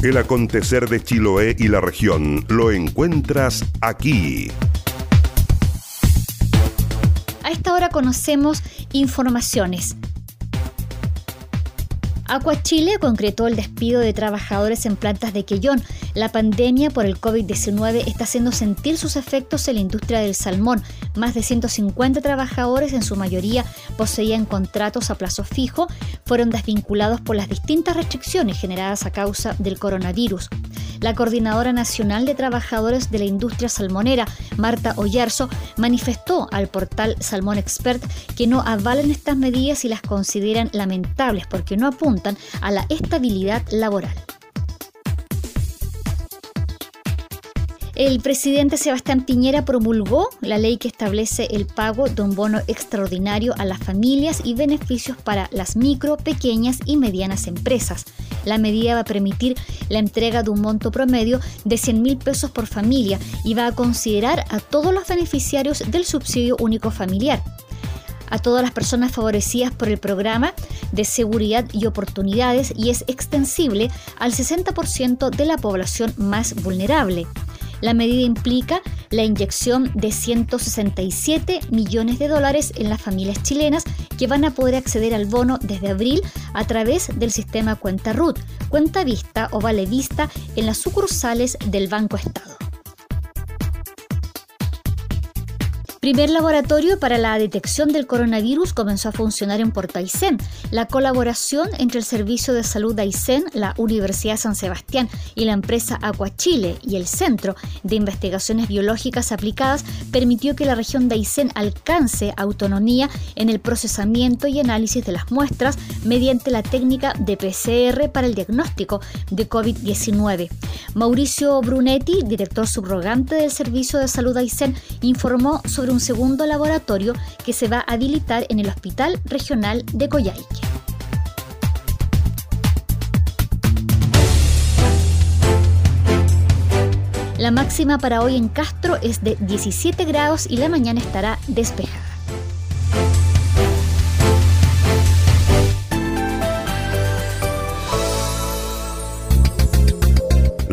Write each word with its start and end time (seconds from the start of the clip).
El 0.00 0.16
acontecer 0.16 0.88
de 0.88 1.02
Chiloé 1.02 1.56
y 1.58 1.66
la 1.66 1.80
región 1.80 2.44
lo 2.46 2.70
encuentras 2.70 3.64
aquí. 3.80 4.48
A 7.42 7.50
esta 7.50 7.72
hora 7.72 7.88
conocemos 7.88 8.62
informaciones. 8.92 9.96
Aqua 12.28 12.62
Chile 12.62 12.98
concretó 13.00 13.46
el 13.46 13.56
despido 13.56 14.00
de 14.00 14.12
trabajadores 14.12 14.84
en 14.84 14.96
plantas 14.96 15.32
de 15.32 15.46
Quellón. 15.46 15.82
La 16.12 16.30
pandemia 16.30 16.90
por 16.90 17.06
el 17.06 17.18
COVID-19 17.18 18.06
está 18.06 18.24
haciendo 18.24 18.52
sentir 18.52 18.98
sus 18.98 19.16
efectos 19.16 19.66
en 19.66 19.76
la 19.76 19.80
industria 19.80 20.20
del 20.20 20.34
salmón. 20.34 20.82
Más 21.16 21.32
de 21.32 21.42
150 21.42 22.20
trabajadores, 22.20 22.92
en 22.92 23.02
su 23.02 23.16
mayoría 23.16 23.64
poseían 23.96 24.44
contratos 24.44 25.10
a 25.10 25.14
plazo 25.14 25.42
fijo, 25.42 25.88
fueron 26.26 26.50
desvinculados 26.50 27.22
por 27.22 27.34
las 27.34 27.48
distintas 27.48 27.96
restricciones 27.96 28.60
generadas 28.60 29.06
a 29.06 29.10
causa 29.10 29.56
del 29.58 29.78
coronavirus. 29.78 30.50
La 31.00 31.14
Coordinadora 31.14 31.72
Nacional 31.72 32.24
de 32.24 32.34
Trabajadores 32.34 33.10
de 33.10 33.18
la 33.18 33.24
Industria 33.24 33.68
Salmonera, 33.68 34.26
Marta 34.56 34.94
Oyarzo, 34.96 35.48
manifestó 35.76 36.48
al 36.52 36.68
portal 36.68 37.16
Salmón 37.20 37.58
Expert 37.58 38.02
que 38.36 38.46
no 38.46 38.60
avalan 38.60 39.10
estas 39.10 39.36
medidas 39.36 39.84
y 39.84 39.88
las 39.88 40.02
consideran 40.02 40.70
lamentables 40.72 41.46
porque 41.46 41.76
no 41.76 41.86
apuntan 41.86 42.36
a 42.60 42.70
la 42.70 42.86
estabilidad 42.88 43.62
laboral. 43.70 44.14
El 47.98 48.20
presidente 48.20 48.76
Sebastián 48.76 49.24
Piñera 49.24 49.64
promulgó 49.64 50.28
la 50.40 50.56
ley 50.56 50.76
que 50.76 50.86
establece 50.86 51.48
el 51.50 51.66
pago 51.66 52.08
de 52.08 52.22
un 52.22 52.36
bono 52.36 52.60
extraordinario 52.68 53.54
a 53.58 53.64
las 53.64 53.80
familias 53.80 54.40
y 54.44 54.54
beneficios 54.54 55.16
para 55.16 55.48
las 55.50 55.74
micro, 55.74 56.16
pequeñas 56.16 56.78
y 56.84 56.96
medianas 56.96 57.48
empresas. 57.48 58.04
La 58.48 58.58
medida 58.58 58.94
va 58.94 59.00
a 59.00 59.04
permitir 59.04 59.56
la 59.88 59.98
entrega 59.98 60.42
de 60.42 60.50
un 60.50 60.60
monto 60.60 60.90
promedio 60.90 61.40
de 61.64 61.78
100 61.78 62.02
mil 62.02 62.16
pesos 62.16 62.50
por 62.50 62.66
familia 62.66 63.18
y 63.44 63.54
va 63.54 63.66
a 63.66 63.72
considerar 63.72 64.44
a 64.50 64.60
todos 64.60 64.92
los 64.92 65.06
beneficiarios 65.06 65.84
del 65.90 66.04
subsidio 66.04 66.56
único 66.58 66.90
familiar 66.90 67.42
a 68.30 68.38
todas 68.38 68.62
las 68.62 68.72
personas 68.72 69.12
favorecidas 69.12 69.72
por 69.72 69.88
el 69.88 69.98
programa 69.98 70.54
de 70.92 71.04
seguridad 71.04 71.64
y 71.72 71.86
oportunidades 71.86 72.72
y 72.76 72.90
es 72.90 73.04
extensible 73.06 73.90
al 74.18 74.32
60% 74.32 75.30
de 75.30 75.44
la 75.44 75.56
población 75.56 76.12
más 76.16 76.54
vulnerable. 76.62 77.26
La 77.80 77.94
medida 77.94 78.22
implica 78.22 78.82
la 79.10 79.24
inyección 79.24 79.90
de 79.94 80.12
167 80.12 81.60
millones 81.70 82.18
de 82.18 82.28
dólares 82.28 82.72
en 82.76 82.88
las 82.88 83.00
familias 83.00 83.42
chilenas 83.42 83.84
que 84.18 84.26
van 84.26 84.44
a 84.44 84.50
poder 84.50 84.74
acceder 84.74 85.14
al 85.14 85.26
bono 85.26 85.58
desde 85.62 85.90
abril 85.90 86.22
a 86.54 86.66
través 86.66 87.18
del 87.18 87.30
sistema 87.30 87.76
Cuenta 87.76 88.12
RUT, 88.12 88.38
Cuenta 88.68 89.04
Vista 89.04 89.48
o 89.52 89.60
Vale 89.60 89.86
Vista 89.86 90.28
en 90.56 90.66
las 90.66 90.78
sucursales 90.78 91.56
del 91.66 91.88
Banco 91.88 92.16
Estado. 92.16 92.57
Primer 96.08 96.30
laboratorio 96.30 96.98
para 96.98 97.18
la 97.18 97.38
detección 97.38 97.92
del 97.92 98.06
coronavirus 98.06 98.72
comenzó 98.72 99.10
a 99.10 99.12
funcionar 99.12 99.60
en 99.60 99.72
Puerto 99.72 99.98
Aysén. 99.98 100.38
La 100.70 100.86
colaboración 100.86 101.68
entre 101.78 101.98
el 101.98 102.04
Servicio 102.06 102.54
de 102.54 102.64
Salud 102.64 102.94
de 102.94 103.02
Aysén, 103.02 103.44
la 103.52 103.74
Universidad 103.76 104.38
San 104.38 104.56
Sebastián 104.56 105.10
y 105.34 105.44
la 105.44 105.52
empresa 105.52 106.00
Chile 106.38 106.78
y 106.80 106.96
el 106.96 107.06
Centro 107.06 107.56
de 107.82 107.96
Investigaciones 107.96 108.68
Biológicas 108.68 109.32
Aplicadas 109.32 109.84
permitió 110.10 110.56
que 110.56 110.64
la 110.64 110.74
región 110.74 111.10
de 111.10 111.16
Aysén 111.16 111.50
alcance 111.54 112.32
autonomía 112.38 113.10
en 113.34 113.50
el 113.50 113.60
procesamiento 113.60 114.46
y 114.46 114.60
análisis 114.60 115.04
de 115.04 115.12
las 115.12 115.30
muestras 115.30 115.76
mediante 116.06 116.50
la 116.50 116.62
técnica 116.62 117.12
de 117.18 117.36
PCR 117.36 118.10
para 118.10 118.26
el 118.26 118.34
diagnóstico 118.34 119.02
de 119.30 119.46
COVID-19. 119.46 120.48
Mauricio 120.94 121.60
Brunetti, 121.60 122.22
director 122.24 122.66
subrogante 122.66 123.34
del 123.34 123.50
Servicio 123.50 123.98
de 123.98 124.08
Salud 124.08 124.32
de 124.32 124.40
Aysén, 124.40 124.74
informó 125.02 125.60
sobre 125.66 125.97
un 125.98 126.00
segundo 126.00 126.46
laboratorio 126.46 127.12
que 127.44 127.52
se 127.52 127.66
va 127.66 127.78
a 127.78 127.94
habilitar 127.94 128.46
en 128.50 128.60
el 128.60 128.68
Hospital 128.68 129.18
Regional 129.24 129.84
de 129.92 130.08
Coyhaique. 130.08 130.60
La 137.36 137.50
máxima 137.50 137.98
para 137.98 138.20
hoy 138.22 138.36
en 138.36 138.46
Castro 138.46 138.94
es 139.02 139.24
de 139.24 139.36
17 139.40 140.04
grados 140.04 140.46
y 140.48 140.58
la 140.58 140.68
mañana 140.68 141.00
estará 141.00 141.36
despejada. 141.48 142.07